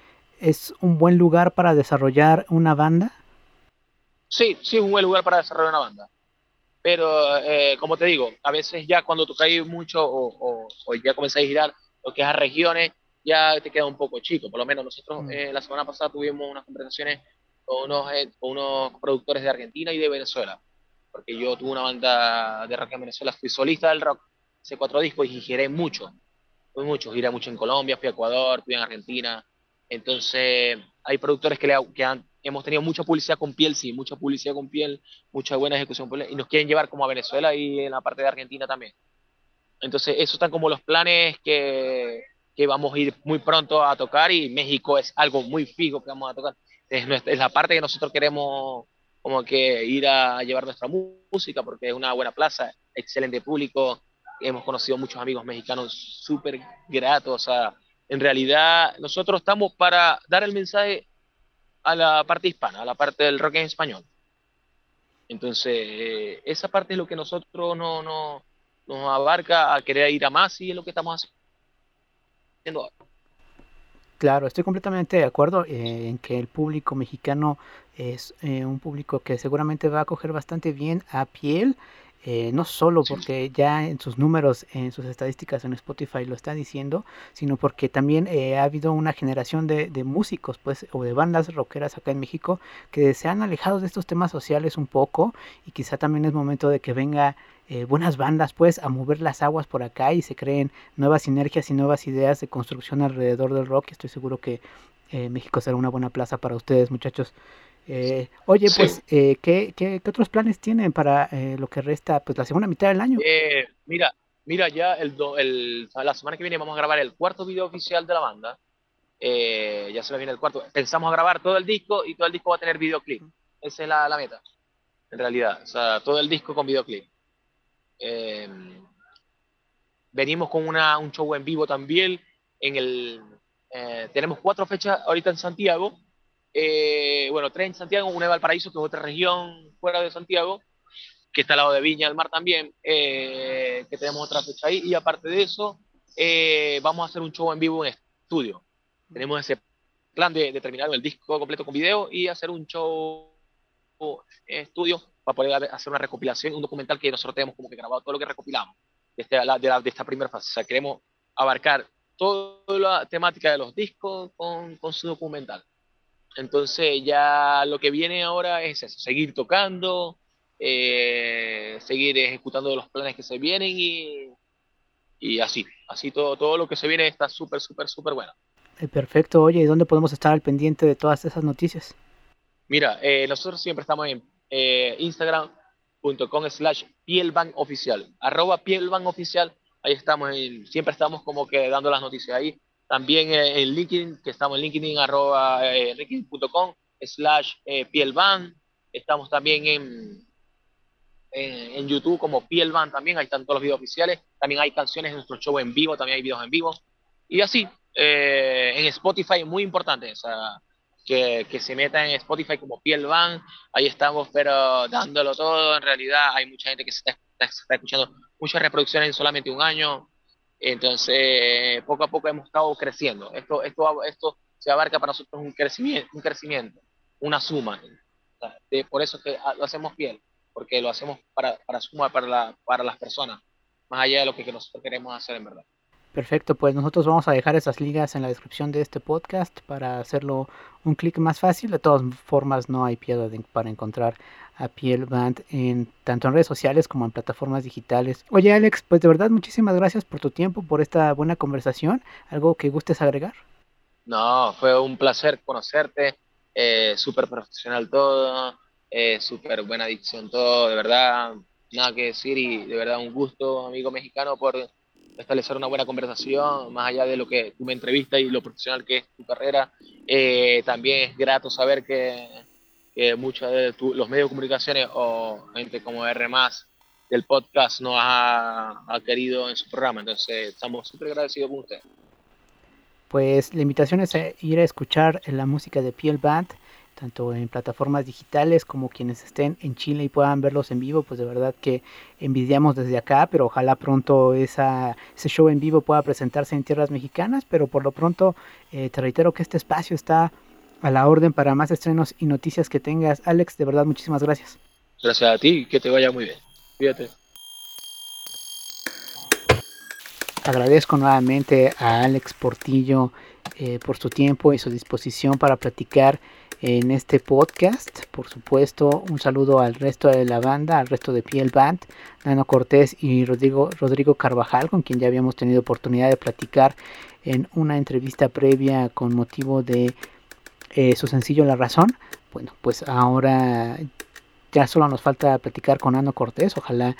¿es 0.40 0.72
un 0.80 0.96
buen 0.96 1.18
lugar 1.18 1.52
para 1.52 1.74
desarrollar 1.74 2.46
una 2.48 2.74
banda? 2.74 3.12
Sí, 4.28 4.56
sí, 4.62 4.78
es 4.78 4.82
un 4.82 4.90
buen 4.90 5.04
lugar 5.04 5.22
para 5.24 5.38
desarrollar 5.38 5.70
una 5.70 5.78
banda. 5.80 6.08
Pero, 6.80 7.36
eh, 7.38 7.76
como 7.78 7.96
te 7.96 8.06
digo, 8.06 8.30
a 8.42 8.50
veces 8.50 8.86
ya 8.86 9.02
cuando 9.02 9.26
tocáis 9.26 9.66
mucho 9.66 10.02
o, 10.02 10.68
o, 10.86 10.94
ya 10.94 11.14
comenzáis 11.14 11.46
a 11.46 11.48
girar 11.48 11.74
lo 12.04 12.14
que 12.14 12.22
es 12.22 12.26
a 12.26 12.32
regiones, 12.32 12.92
ya 13.24 13.60
te 13.60 13.70
queda 13.70 13.84
un 13.84 13.96
poco 13.96 14.20
chico. 14.20 14.50
Por 14.50 14.58
lo 14.58 14.64
menos 14.64 14.84
nosotros 14.84 15.24
mm. 15.24 15.30
eh, 15.32 15.52
la 15.52 15.60
semana 15.60 15.84
pasada 15.84 16.10
tuvimos 16.10 16.48
unas 16.48 16.64
conversaciones 16.64 17.20
con 17.64 17.90
unos, 17.90 18.06
con 18.38 18.52
unos 18.52 18.92
productores 19.00 19.42
de 19.42 19.50
Argentina 19.50 19.92
y 19.92 19.98
de 19.98 20.08
Venezuela 20.08 20.60
porque 21.16 21.38
yo 21.38 21.56
tuve 21.56 21.70
una 21.70 21.80
banda 21.80 22.66
de 22.66 22.76
rock 22.76 22.92
en 22.92 23.00
Venezuela, 23.00 23.32
fui 23.32 23.48
solista 23.48 23.88
del 23.88 24.02
rock, 24.02 24.20
hace 24.60 24.76
cuatro 24.76 25.00
discos 25.00 25.26
y 25.26 25.40
giré 25.40 25.66
mucho, 25.66 26.12
fui 26.74 26.84
mucho, 26.84 27.10
giré 27.10 27.30
mucho 27.30 27.48
en 27.48 27.56
Colombia, 27.56 27.96
fui 27.96 28.08
a 28.08 28.10
Ecuador, 28.10 28.62
fui 28.62 28.74
en 28.74 28.80
Argentina, 28.80 29.42
entonces 29.88 30.78
hay 31.02 31.16
productores 31.16 31.58
que, 31.58 31.68
le, 31.68 31.74
que 31.94 32.04
han, 32.04 32.22
hemos 32.42 32.62
tenido 32.62 32.82
mucha 32.82 33.02
publicidad 33.02 33.38
con 33.38 33.54
piel, 33.54 33.74
sí, 33.74 33.94
mucha 33.94 34.14
publicidad 34.14 34.52
con 34.52 34.68
piel, 34.68 35.00
mucha 35.32 35.56
buena 35.56 35.76
ejecución 35.76 36.10
y 36.28 36.34
nos 36.34 36.48
quieren 36.48 36.68
llevar 36.68 36.90
como 36.90 37.02
a 37.02 37.08
Venezuela 37.08 37.54
y 37.54 37.80
en 37.80 37.92
la 37.92 38.02
parte 38.02 38.20
de 38.20 38.28
Argentina 38.28 38.66
también. 38.66 38.92
Entonces, 39.80 40.16
esos 40.18 40.34
están 40.34 40.50
como 40.50 40.68
los 40.68 40.82
planes 40.82 41.38
que, 41.42 42.24
que 42.54 42.66
vamos 42.66 42.92
a 42.92 42.98
ir 42.98 43.14
muy 43.24 43.38
pronto 43.38 43.82
a 43.82 43.96
tocar 43.96 44.30
y 44.30 44.50
México 44.50 44.98
es 44.98 45.14
algo 45.16 45.42
muy 45.42 45.64
fijo 45.64 46.02
que 46.02 46.10
vamos 46.10 46.30
a 46.30 46.34
tocar. 46.34 46.54
Es, 46.90 47.06
es 47.24 47.38
la 47.38 47.48
parte 47.48 47.74
que 47.74 47.80
nosotros 47.80 48.12
queremos 48.12 48.84
como 49.26 49.42
que 49.42 49.84
ir 49.84 50.06
a 50.06 50.40
llevar 50.44 50.62
nuestra 50.62 50.86
música, 50.86 51.60
porque 51.64 51.88
es 51.88 51.92
una 51.92 52.12
buena 52.12 52.30
plaza, 52.30 52.72
excelente 52.94 53.40
público, 53.40 54.00
hemos 54.40 54.62
conocido 54.62 54.96
muchos 54.98 55.20
amigos 55.20 55.44
mexicanos 55.44 56.20
súper 56.22 56.60
gratos, 56.86 57.34
o 57.34 57.38
sea, 57.40 57.74
en 58.08 58.20
realidad 58.20 58.96
nosotros 59.00 59.40
estamos 59.40 59.74
para 59.74 60.20
dar 60.28 60.44
el 60.44 60.52
mensaje 60.52 61.08
a 61.82 61.96
la 61.96 62.22
parte 62.22 62.46
hispana, 62.46 62.82
a 62.82 62.84
la 62.84 62.94
parte 62.94 63.24
del 63.24 63.40
rock 63.40 63.56
en 63.56 63.66
español. 63.66 64.04
Entonces, 65.26 65.74
eh, 65.76 66.42
esa 66.44 66.68
parte 66.68 66.94
es 66.94 66.96
lo 66.96 67.08
que 67.08 67.16
nosotros 67.16 67.76
no, 67.76 68.04
no, 68.04 68.44
nos 68.86 69.08
abarca 69.08 69.74
a 69.74 69.82
querer 69.82 70.08
ir 70.12 70.24
a 70.24 70.30
más 70.30 70.60
y 70.60 70.70
es 70.70 70.76
lo 70.76 70.84
que 70.84 70.90
estamos 70.90 71.28
haciendo 72.60 72.82
ahora. 72.82 73.05
Claro, 74.18 74.46
estoy 74.46 74.64
completamente 74.64 75.18
de 75.18 75.24
acuerdo 75.24 75.64
eh, 75.66 76.08
en 76.08 76.16
que 76.18 76.38
el 76.38 76.46
público 76.46 76.94
mexicano 76.94 77.58
es 77.98 78.34
eh, 78.40 78.64
un 78.64 78.78
público 78.78 79.20
que 79.20 79.36
seguramente 79.36 79.90
va 79.90 80.00
a 80.00 80.04
coger 80.06 80.32
bastante 80.32 80.72
bien 80.72 81.02
a 81.10 81.26
piel, 81.26 81.76
eh, 82.24 82.50
no 82.54 82.64
solo 82.64 83.04
porque 83.06 83.50
ya 83.50 83.86
en 83.86 84.00
sus 84.00 84.16
números, 84.16 84.66
en 84.72 84.90
sus 84.90 85.04
estadísticas 85.04 85.66
en 85.66 85.74
Spotify 85.74 86.24
lo 86.24 86.34
está 86.34 86.54
diciendo, 86.54 87.04
sino 87.34 87.58
porque 87.58 87.90
también 87.90 88.26
ha 88.58 88.64
habido 88.64 88.92
una 88.92 89.12
generación 89.12 89.66
de, 89.66 89.90
de, 89.90 90.02
músicos, 90.02 90.58
pues, 90.58 90.86
o 90.92 91.04
de 91.04 91.12
bandas 91.12 91.54
rockeras 91.54 91.98
acá 91.98 92.10
en 92.10 92.20
México 92.20 92.58
que 92.90 93.12
se 93.12 93.28
han 93.28 93.42
alejado 93.42 93.80
de 93.80 93.86
estos 93.86 94.06
temas 94.06 94.30
sociales 94.30 94.78
un 94.78 94.86
poco 94.86 95.34
y 95.66 95.72
quizá 95.72 95.98
también 95.98 96.24
es 96.24 96.32
momento 96.32 96.70
de 96.70 96.80
que 96.80 96.94
venga 96.94 97.36
eh, 97.68 97.84
buenas 97.84 98.16
bandas 98.16 98.52
pues 98.52 98.78
a 98.78 98.88
mover 98.88 99.20
las 99.20 99.42
aguas 99.42 99.66
por 99.66 99.82
acá 99.82 100.12
y 100.12 100.22
se 100.22 100.36
creen 100.36 100.70
nuevas 100.94 101.22
sinergias 101.22 101.68
y 101.68 101.74
nuevas 101.74 102.06
ideas 102.06 102.40
de 102.40 102.46
construcción 102.46 103.02
alrededor 103.02 103.52
del 103.54 103.66
rock. 103.66 103.90
Estoy 103.90 104.08
seguro 104.08 104.38
que 104.38 104.60
eh, 105.10 105.28
México 105.28 105.60
será 105.60 105.76
una 105.76 105.88
buena 105.88 106.10
plaza 106.10 106.36
para 106.36 106.54
ustedes 106.54 106.92
muchachos. 106.92 107.32
Eh, 107.88 108.28
oye, 108.46 108.68
pues, 108.76 109.02
¿qué, 109.06 109.38
qué, 109.76 110.00
otros 110.06 110.28
planes 110.28 110.58
tienen 110.60 110.92
para 110.92 111.28
lo 111.56 111.66
que 111.68 111.82
resta, 111.82 112.20
pues, 112.20 112.38
la 112.38 112.44
segunda 112.44 112.68
mitad 112.68 112.88
del 112.88 113.00
año? 113.00 113.18
mira, 113.84 114.12
mira, 114.44 114.68
ya 114.68 114.94
el, 114.94 115.16
el, 115.38 115.88
la 115.94 116.14
semana 116.14 116.36
que 116.36 116.42
viene 116.42 116.58
vamos 116.58 116.74
a 116.74 116.78
grabar 116.78 116.98
el 116.98 117.14
cuarto 117.14 117.44
video 117.44 117.66
oficial 117.66 118.06
de 118.06 118.14
la 118.14 118.20
banda. 118.20 118.58
ya 119.20 120.02
se 120.02 120.12
me 120.12 120.18
viene 120.18 120.32
el 120.32 120.38
cuarto. 120.38 120.64
Pensamos 120.72 121.10
grabar 121.12 121.40
todo 121.40 121.56
el 121.56 121.66
disco 121.66 122.04
y 122.04 122.14
todo 122.14 122.26
el 122.26 122.32
disco 122.32 122.50
va 122.50 122.56
a 122.56 122.60
tener 122.60 122.78
videoclip. 122.78 123.22
Esa 123.60 123.82
es 123.82 123.88
la, 123.88 124.08
la 124.08 124.16
meta, 124.16 124.40
en 125.10 125.18
realidad. 125.18 125.60
O 125.62 125.66
sea, 125.66 126.00
todo 126.00 126.18
el 126.20 126.28
disco 126.28 126.54
con 126.54 126.66
videoclip. 126.66 127.04
Eh, 127.98 128.48
venimos 130.12 130.48
con 130.48 130.66
una, 130.66 130.98
un 130.98 131.10
show 131.10 131.34
en 131.34 131.44
vivo 131.44 131.66
también. 131.66 132.20
En 132.60 132.76
el, 132.76 133.22
eh, 133.70 134.08
tenemos 134.12 134.38
cuatro 134.40 134.66
fechas 134.66 135.00
ahorita 135.06 135.30
en 135.30 135.36
Santiago. 135.36 135.98
Eh, 136.52 137.28
bueno, 137.30 137.50
tres 137.50 137.66
en 137.68 137.74
Santiago, 137.74 138.08
una 138.08 138.26
en 138.26 138.30
Valparaíso, 138.30 138.70
que 138.70 138.78
es 138.78 138.84
otra 138.84 139.02
región 139.02 139.74
fuera 139.78 140.00
de 140.00 140.10
Santiago, 140.10 140.62
que 141.32 141.42
está 141.42 141.52
al 141.52 141.58
lado 141.58 141.72
de 141.72 141.82
Viña 141.82 142.08
del 142.08 142.16
Mar 142.16 142.30
también, 142.30 142.72
que 142.82 143.86
tenemos 143.90 144.22
otra 144.22 144.42
fecha 144.42 144.68
ahí. 144.68 144.80
Y 144.82 144.94
aparte 144.94 145.28
de 145.28 145.42
eso, 145.42 145.78
vamos 146.82 147.06
a 147.06 147.10
hacer 147.10 147.20
un 147.20 147.32
show 147.32 147.52
en 147.52 147.58
vivo 147.58 147.84
en 147.84 147.92
estudio. 147.92 148.64
Tenemos 149.12 149.40
ese 149.40 149.60
plan 150.14 150.32
de, 150.32 150.50
de 150.50 150.60
terminar 150.62 150.88
el 150.94 151.02
disco 151.02 151.38
completo 151.38 151.62
con 151.62 151.74
video 151.74 152.08
y 152.10 152.26
hacer 152.28 152.48
un 152.48 152.66
show 152.66 153.34
en 154.46 154.62
estudio 154.62 155.02
para 155.26 155.34
poder 155.34 155.64
hacer 155.72 155.90
una 155.90 155.98
recopilación, 155.98 156.54
un 156.54 156.62
documental 156.62 157.00
que 157.00 157.10
nosotros 157.10 157.34
tenemos 157.34 157.56
como 157.56 157.68
que 157.68 157.74
grabado 157.74 158.00
todo 158.00 158.12
lo 158.12 158.18
que 158.20 158.26
recopilamos 158.26 158.76
de, 159.16 159.24
este, 159.24 159.36
de, 159.36 159.80
de 159.82 159.88
esta 159.88 160.04
primera 160.04 160.30
fase. 160.30 160.46
O 160.48 160.52
sea, 160.52 160.62
queremos 160.62 161.00
abarcar 161.34 161.84
toda 162.16 162.78
la 162.78 163.06
temática 163.06 163.50
de 163.50 163.58
los 163.58 163.74
discos 163.74 164.30
con, 164.36 164.76
con, 164.76 164.92
su 164.92 165.08
documental. 165.08 165.64
Entonces 166.36 167.02
ya 167.04 167.64
lo 167.66 167.80
que 167.80 167.90
viene 167.90 168.22
ahora 168.22 168.62
es 168.62 168.84
eso, 168.84 169.00
seguir 169.00 169.34
tocando, 169.34 170.16
eh, 170.60 171.76
seguir 171.80 172.16
ejecutando 172.18 172.76
los 172.76 172.88
planes 172.88 173.16
que 173.16 173.24
se 173.24 173.38
vienen 173.38 173.72
y, 173.76 174.30
y 175.18 175.40
así, 175.40 175.66
así 175.88 176.12
todo, 176.12 176.36
todo 176.36 176.56
lo 176.56 176.68
que 176.68 176.76
se 176.76 176.86
viene 176.86 177.08
está 177.08 177.28
súper, 177.28 177.60
súper, 177.60 177.88
súper 177.88 178.14
bueno. 178.14 178.32
Eh, 178.78 178.86
perfecto, 178.86 179.42
oye, 179.42 179.58
¿y 179.58 179.64
dónde 179.64 179.86
podemos 179.86 180.12
estar 180.12 180.32
al 180.32 180.40
pendiente 180.40 180.86
de 180.86 180.94
todas 180.94 181.24
esas 181.24 181.42
noticias? 181.42 181.96
Mira, 182.68 183.00
eh, 183.02 183.26
nosotros 183.26 183.60
siempre 183.60 183.80
estamos 183.80 184.06
en 184.06 184.22
eh, 184.50 184.96
instagram.com 184.98 186.48
slash 186.48 186.84
oficial, 187.54 188.14
arroba 188.20 188.62
oficial, 189.04 189.52
ahí 189.82 189.92
estamos, 189.92 190.34
siempre 190.70 190.92
estamos 190.92 191.22
como 191.22 191.46
que 191.46 191.68
dando 191.68 191.90
las 191.90 192.00
noticias 192.00 192.36
ahí. 192.36 192.60
También 192.88 193.30
eh, 193.30 193.62
en 193.62 193.74
LinkedIn, 193.74 194.20
que 194.22 194.30
estamos 194.30 194.58
en 194.58 194.62
LinkedIn, 194.62 194.98
arroba 194.98 195.66
eh, 195.74 195.94
linkedin.com 195.94 196.74
slash 197.00 197.52
pielban, 197.90 198.54
estamos 198.92 199.28
también 199.28 199.66
en, 199.66 200.26
en, 201.30 201.88
YouTube 201.88 202.18
como 202.18 202.46
pielban 202.46 202.90
también, 202.90 203.18
ahí 203.18 203.24
están 203.24 203.44
todos 203.44 203.56
los 203.56 203.62
videos 203.62 203.78
oficiales, 203.78 204.20
también 204.40 204.60
hay 204.60 204.70
canciones 204.70 205.10
en 205.10 205.16
nuestro 205.16 205.36
show 205.36 205.58
en 205.58 205.74
vivo, 205.74 205.96
también 205.96 206.16
hay 206.16 206.22
videos 206.22 206.42
en 206.42 206.50
vivo, 206.50 206.74
y 207.28 207.42
así, 207.42 207.68
en 207.94 208.86
Spotify, 208.86 209.44
muy 209.44 209.62
importante, 209.62 210.10
o 210.10 210.16
que, 211.06 211.46
que, 211.48 211.60
se 211.60 211.76
meta 211.76 212.04
en 212.04 212.16
Spotify 212.16 212.58
como 212.58 212.80
Piel 212.82 213.06
Van. 213.06 213.40
Ahí 213.72 213.86
estamos, 213.86 214.28
pero 214.32 214.88
dándolo 214.88 215.34
todo. 215.34 215.76
En 215.76 215.82
realidad 215.82 216.30
hay 216.34 216.46
mucha 216.46 216.68
gente 216.68 216.84
que 216.84 216.92
se 216.92 216.98
está, 216.98 217.18
está, 217.38 217.74
escuchando 217.74 218.12
muchas 218.38 218.60
reproducciones 218.60 219.08
en 219.08 219.12
solamente 219.14 219.50
un 219.50 219.62
año. 219.62 220.08
Entonces, 220.58 221.82
poco 221.84 222.04
a 222.04 222.08
poco 222.08 222.28
hemos 222.28 222.46
estado 222.46 222.74
creciendo. 222.74 223.32
Esto, 223.32 223.62
esto, 223.62 224.02
esto 224.02 224.38
se 224.58 224.70
abarca 224.70 224.98
para 224.98 225.10
nosotros 225.10 225.40
un 225.40 225.52
crecimiento, 225.52 226.08
un 226.12 226.20
crecimiento 226.20 226.80
una 227.20 227.40
suma. 227.40 227.80
De, 228.70 228.84
por 228.84 229.02
eso 229.02 229.20
que 229.20 229.38
lo 229.56 229.64
hacemos 229.64 229.94
piel, 229.94 230.20
porque 230.52 230.80
lo 230.80 230.88
hacemos 230.88 231.18
para, 231.34 231.58
para 231.66 231.80
suma 231.80 232.10
para, 232.10 232.26
la, 232.26 232.58
para 232.64 232.84
las 232.84 232.98
personas, 232.98 233.40
más 233.88 234.00
allá 234.00 234.20
de 234.20 234.26
lo 234.26 234.34
que, 234.34 234.44
que 234.44 234.52
nosotros 234.52 234.82
queremos 234.82 235.14
hacer 235.14 235.36
en 235.36 235.44
verdad. 235.44 235.64
Perfecto, 236.16 236.54
pues 236.54 236.74
nosotros 236.74 237.04
vamos 237.04 237.28
a 237.28 237.32
dejar 237.32 237.56
esas 237.56 237.78
ligas 237.78 238.14
en 238.14 238.22
la 238.22 238.28
descripción 238.28 238.72
de 238.72 238.80
este 238.80 239.00
podcast 239.00 239.60
para 239.66 240.00
hacerlo 240.00 240.48
un 240.82 240.94
clic 240.94 241.18
más 241.18 241.40
fácil. 241.40 241.70
De 241.70 241.78
todas 241.78 242.00
formas, 242.24 242.70
no 242.70 242.86
hay 242.86 242.96
piedad 242.96 243.30
para 243.52 243.68
encontrar 243.68 244.14
a 244.56 244.68
Piel 244.68 245.04
Band 245.04 245.44
en 245.50 245.92
tanto 246.04 246.28
en 246.28 246.32
redes 246.32 246.46
sociales 246.46 246.88
como 246.88 247.04
en 247.04 247.10
plataformas 247.10 247.64
digitales. 247.64 248.24
Oye, 248.30 248.50
Alex, 248.50 248.82
pues 248.88 249.02
de 249.02 249.08
verdad 249.08 249.28
muchísimas 249.28 249.76
gracias 249.76 250.06
por 250.06 250.18
tu 250.18 250.30
tiempo, 250.30 250.62
por 250.62 250.80
esta 250.80 251.12
buena 251.12 251.36
conversación. 251.36 252.02
¿Algo 252.30 252.54
que 252.54 252.70
gustes 252.70 253.02
agregar? 253.02 253.34
No, 254.06 254.54
fue 254.54 254.80
un 254.80 254.96
placer 254.96 255.42
conocerte. 255.44 256.14
Eh, 256.54 256.94
súper 256.96 257.28
profesional 257.28 257.90
todo, 257.90 258.58
eh, 258.90 259.20
súper 259.20 259.64
buena 259.64 259.84
dicción 259.84 260.30
todo, 260.30 260.70
de 260.70 260.76
verdad, 260.76 261.34
nada 261.72 261.94
que 261.94 262.04
decir 262.06 262.38
y 262.38 262.64
de 262.64 262.74
verdad 262.74 263.00
un 263.00 263.12
gusto, 263.12 263.66
amigo 263.66 263.90
mexicano, 263.90 264.38
por 264.38 264.56
establecer 265.18 265.56
una 265.56 265.66
buena 265.66 265.86
conversación, 265.86 266.72
más 266.72 266.88
allá 266.88 267.04
de 267.04 267.16
lo 267.16 267.26
que 267.26 267.52
tú 267.56 267.64
me 267.64 267.72
entrevistas 267.72 268.20
y 268.20 268.24
lo 268.24 268.42
profesional 268.42 268.84
que 268.84 268.98
es 268.98 269.04
tu 269.16 269.24
carrera. 269.24 269.72
Eh, 270.06 270.62
también 270.64 271.10
es 271.10 271.16
grato 271.16 271.50
saber 271.50 271.84
que, 271.84 272.28
que 272.94 273.14
muchos 273.16 273.50
de 273.50 273.74
los 273.94 274.08
medios 274.08 274.28
de 274.28 274.34
comunicaciones 274.34 274.88
o 274.92 275.46
gente 275.54 275.82
como 275.82 276.06
R 276.06 276.28
del 277.08 277.24
podcast 277.24 277.80
nos 277.80 277.94
ha, 277.96 278.82
ha, 278.88 279.00
querido 279.00 279.48
en 279.48 279.56
su 279.56 279.70
programa. 279.70 280.00
Entonces, 280.00 280.48
estamos 280.48 280.88
súper 280.88 281.08
agradecidos 281.08 281.50
con 281.50 281.60
usted. 281.60 281.80
Pues 283.08 283.54
la 283.54 283.62
invitación 283.62 284.00
es 284.00 284.12
ir 284.42 284.58
a 284.58 284.64
escuchar 284.64 285.22
la 285.26 285.46
música 285.46 285.80
de 285.80 285.92
Piel 285.92 286.18
Band 286.18 286.48
tanto 286.98 287.34
en 287.34 287.48
plataformas 287.48 288.06
digitales 288.06 288.64
como 288.64 288.88
quienes 288.88 289.22
estén 289.22 289.58
en 289.60 289.74
Chile 289.74 290.04
y 290.04 290.08
puedan 290.08 290.40
verlos 290.40 290.70
en 290.70 290.80
vivo, 290.80 291.02
pues 291.02 291.20
de 291.20 291.26
verdad 291.26 291.54
que 291.60 291.82
envidiamos 292.18 292.74
desde 292.74 292.96
acá, 292.96 293.28
pero 293.30 293.46
ojalá 293.46 293.76
pronto 293.76 294.34
esa, 294.34 294.96
ese 295.14 295.28
show 295.28 295.48
en 295.48 295.60
vivo 295.60 295.82
pueda 295.82 296.00
presentarse 296.02 296.56
en 296.56 296.64
tierras 296.64 296.90
mexicanas, 296.90 297.44
pero 297.48 297.66
por 297.66 297.84
lo 297.84 297.92
pronto 297.92 298.34
eh, 298.72 298.88
te 298.88 299.00
reitero 299.00 299.32
que 299.32 299.42
este 299.42 299.58
espacio 299.58 299.94
está 299.94 300.32
a 300.80 300.90
la 300.90 301.06
orden 301.06 301.32
para 301.32 301.54
más 301.54 301.70
estrenos 301.70 302.14
y 302.18 302.26
noticias 302.26 302.68
que 302.68 302.80
tengas. 302.80 303.20
Alex, 303.26 303.58
de 303.58 303.64
verdad 303.66 303.84
muchísimas 303.84 304.22
gracias. 304.22 304.58
Gracias 305.02 305.30
a 305.30 305.38
ti, 305.38 305.66
que 305.66 305.78
te 305.78 305.90
vaya 305.90 306.10
muy 306.10 306.24
bien. 306.24 306.36
Cuídate. 306.78 307.10
Agradezco 310.44 310.96
nuevamente 310.96 311.72
a 311.78 312.04
Alex 312.04 312.32
Portillo 312.32 313.12
eh, 313.58 313.78
por 313.84 313.98
su 313.98 314.08
tiempo 314.08 314.52
y 314.52 314.58
su 314.58 314.70
disposición 314.70 315.38
para 315.38 315.56
platicar 315.56 316.20
en 316.60 316.90
este 316.90 317.20
podcast. 317.20 318.04
Por 318.10 318.28
supuesto, 318.28 319.04
un 319.10 319.18
saludo 319.18 319.60
al 319.60 319.74
resto 319.74 320.08
de 320.08 320.24
la 320.24 320.40
banda, 320.40 320.78
al 320.78 320.86
resto 320.86 321.12
de 321.12 321.22
Piel 321.22 321.50
Band, 321.50 321.80
Nano 322.24 322.44
Cortés 322.44 322.96
y 323.00 323.24
Rodrigo, 323.24 323.70
Carvajal, 324.14 324.70
con 324.70 324.82
quien 324.82 324.98
ya 324.98 325.08
habíamos 325.08 325.36
tenido 325.36 325.60
oportunidad 325.60 326.08
de 326.08 326.16
platicar 326.16 326.74
en 327.24 327.48
una 327.54 327.76
entrevista 327.76 328.28
previa 328.28 328.88
con 328.88 329.14
motivo 329.14 329.62
de 329.62 329.94
eh, 330.74 330.96
su 330.96 331.06
sencillo 331.06 331.44
La 331.44 331.56
Razón. 331.56 331.96
Bueno, 332.32 332.52
pues 332.60 332.82
ahora 332.88 333.78
ya 334.52 334.66
solo 334.66 334.88
nos 334.88 335.02
falta 335.02 335.38
platicar 335.38 335.78
con 335.78 335.94
Nano 335.94 336.12
Cortés. 336.12 336.56
Ojalá 336.56 336.96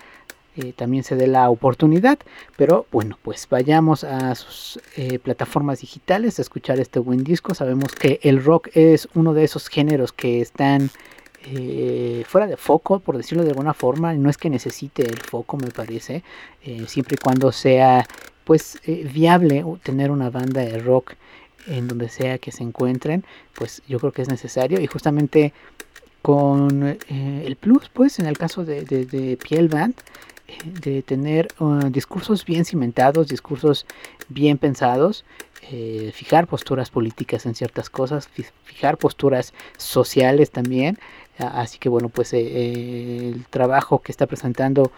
eh, 0.57 0.73
también 0.73 1.05
se 1.05 1.17
dé 1.17 1.27
la 1.27 1.51
oportunidad. 1.51 2.19
Pero 2.57 2.87
bueno, 2.91 3.19
pues 3.23 3.47
vayamos 3.51 4.05
a 4.05 4.35
sus 4.35 4.81
eh, 4.97 5.19
plataformas 5.19 5.81
digitales 5.81 6.39
a 6.39 6.43
escuchar 6.43 6.81
este 6.81 6.99
buen 6.99 7.25
disco. 7.25 7.55
Sabemos 7.55 7.93
que 7.93 8.21
el 8.23 8.43
rock 8.43 8.69
es 8.75 9.09
uno 9.15 9.35
de 9.35 9.45
esos 9.45 9.69
géneros 9.69 10.13
que 10.13 10.41
están 10.41 10.91
eh, 11.45 12.25
fuera 12.27 12.47
de 12.47 12.57
foco, 12.57 13.01
por 13.01 13.17
decirlo 13.17 13.45
de 13.45 13.51
alguna 13.51 13.75
forma. 13.75 14.15
No 14.15 14.31
es 14.31 14.39
que 14.39 14.49
necesite 14.49 15.03
el 15.03 15.19
foco, 15.19 15.59
me 15.59 15.71
parece. 15.71 16.23
siempre 16.87 17.17
y 17.17 17.23
cuando 17.23 17.53
sea 17.53 18.07
pues 18.45 18.81
viable 18.87 19.65
tener 19.83 20.11
una 20.11 20.31
banda 20.31 20.61
de 20.61 20.79
rock 20.79 21.15
en 21.67 21.89
donde 21.89 22.09
sea 22.09 22.39
que 22.39 22.53
se 22.53 22.63
encuentren, 22.63 23.25
pues 23.55 23.83
yo 23.89 23.99
creo 23.99 24.13
que 24.13 24.23
es 24.23 24.29
necesario. 24.29 24.81
Y 24.81 24.87
justamente 24.87 25.53
con 26.23 26.97
el 27.09 27.57
plus, 27.57 27.89
pues 27.93 28.19
en 28.21 28.27
el 28.27 28.39
caso 28.39 28.65
de, 28.65 28.83
de, 28.83 29.05
de 29.05 29.37
Piel 29.37 29.69
Band, 29.69 29.95
de 30.65 31.03
tener 31.03 31.49
uh, 31.59 31.91
discursos 31.91 32.45
bien 32.45 32.65
cimentados, 32.65 33.29
discursos 33.29 33.87
bien 34.29 34.59
pensados, 34.59 35.25
eh, 35.73 36.13
fijar 36.15 36.47
posturas 36.47 36.91
políticas 36.91 37.45
en 37.45 37.55
ciertas 37.55 37.91
cosas, 37.91 38.29
fijar 38.65 38.99
posturas 38.99 39.53
sociales 39.77 40.51
también. 40.51 40.99
Así 41.39 41.79
que 41.79 41.89
bueno, 41.89 42.09
pues 42.09 42.33
eh, 42.33 42.41
eh, 42.41 43.33
el 43.35 43.47
trabajo 43.47 44.01
que 44.01 44.13
está 44.13 44.27
presentando 44.27 44.93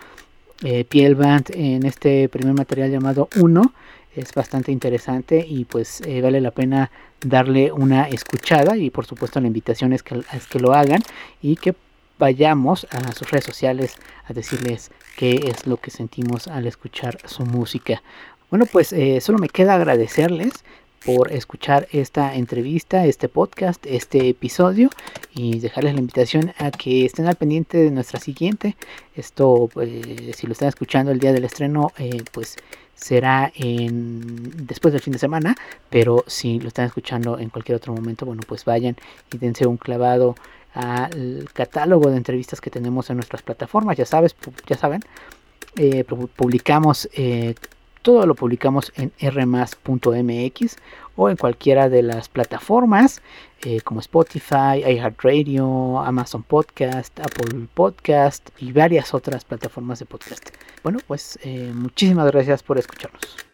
Piel 0.89 1.15
Band 1.15 1.53
en 1.55 1.87
este 1.87 2.29
primer 2.29 2.53
material 2.53 2.91
llamado 2.91 3.29
Uno 3.37 3.73
es 4.17 4.35
bastante 4.35 4.73
interesante 4.73 5.47
y 5.49 5.65
pues 5.65 6.03
vale 6.21 6.41
la 6.41 6.51
pena 6.51 6.91
darle 7.21 7.71
una 7.71 8.09
escuchada 8.09 8.77
y 8.77 8.91
por 8.91 9.07
supuesto 9.07 9.41
la 9.41 9.47
invitación 9.47 9.93
es 9.93 10.03
que, 10.03 10.21
es 10.33 10.47
que 10.49 10.59
lo 10.59 10.73
hagan 10.73 11.01
y 11.41 11.55
que 11.55 11.77
vayamos 12.19 12.87
a 12.91 13.13
sus 13.13 13.31
redes 13.31 13.45
sociales 13.45 13.95
a 14.27 14.33
decirles 14.33 14.91
qué 15.17 15.49
es 15.49 15.67
lo 15.67 15.77
que 15.79 15.91
sentimos 15.91 16.49
al 16.49 16.67
escuchar 16.67 17.19
su 17.27 17.45
música. 17.45 18.03
Bueno, 18.51 18.67
pues 18.67 18.93
eh, 18.93 19.21
solo 19.21 19.39
me 19.39 19.49
queda 19.49 19.75
agradecerles 19.75 20.65
por 21.05 21.33
escuchar 21.33 21.87
esta 21.93 22.35
entrevista, 22.35 23.07
este 23.07 23.29
podcast, 23.29 23.85
este 23.87 24.29
episodio 24.29 24.91
y 25.33 25.61
dejarles 25.61 25.95
la 25.95 26.01
invitación 26.01 26.53
a 26.59 26.71
que 26.71 27.05
estén 27.05 27.27
al 27.27 27.37
pendiente 27.37 27.79
de 27.79 27.91
nuestra 27.91 28.19
siguiente. 28.21 28.77
Esto, 29.15 29.69
pues, 29.73 29.91
si 30.37 30.47
lo 30.47 30.53
están 30.53 30.69
escuchando 30.69 31.13
el 31.13 31.21
día 31.21 31.33
del 31.33 31.45
estreno, 31.45 31.93
eh, 31.99 32.23
pues 32.33 32.57
será 32.95 33.53
en 33.55 34.67
después 34.67 34.93
del 34.93 35.01
fin 35.01 35.13
de 35.13 35.21
semana, 35.21 35.57
pero 35.89 36.25
si 36.27 36.59
lo 36.59 36.69
están 36.69 36.87
escuchando 36.87 37.39
en 37.39 37.49
cualquier 37.49 37.77
otro 37.77 37.95
momento, 37.95 38.27
bueno, 38.27 38.43
pues 38.47 38.65
vayan 38.65 38.97
y 39.33 39.39
dense 39.39 39.67
un 39.67 39.77
clavado 39.77 40.35
al 40.75 41.49
catálogo 41.53 42.11
de 42.11 42.17
entrevistas 42.17 42.61
que 42.61 42.71
tenemos 42.71 43.11
en 43.11 43.17
nuestras 43.17 43.43
plataformas. 43.43 43.97
Ya 43.97 44.07
sabes, 44.07 44.37
ya 44.67 44.77
saben, 44.77 45.03
eh, 45.77 46.05
publicamos 46.05 47.09
eh, 47.13 47.55
todo 48.03 48.27
lo 48.27 48.35
publicamos 48.35 48.93
en 48.97 49.13
rmas.mx 49.21 50.77
o 51.17 51.29
en 51.29 51.37
cualquiera 51.37 51.89
de 51.89 52.03
las 52.03 52.29
plataformas 52.29 53.21
eh, 53.63 53.81
como 53.81 54.01
Spotify, 54.01 54.83
iHeartRadio, 54.87 55.99
Amazon 55.99 56.43
Podcast, 56.43 57.19
Apple 57.21 57.67
Podcast 57.75 58.49
y 58.59 58.73
varias 58.73 59.13
otras 59.15 59.45
plataformas 59.45 59.99
de 59.99 60.07
podcast. 60.07 60.49
Bueno, 60.85 61.01
pues 61.07 61.39
muchísimas 61.75 62.31
gracias 62.31 62.63
por 62.63 62.79
escucharnos. 62.79 63.48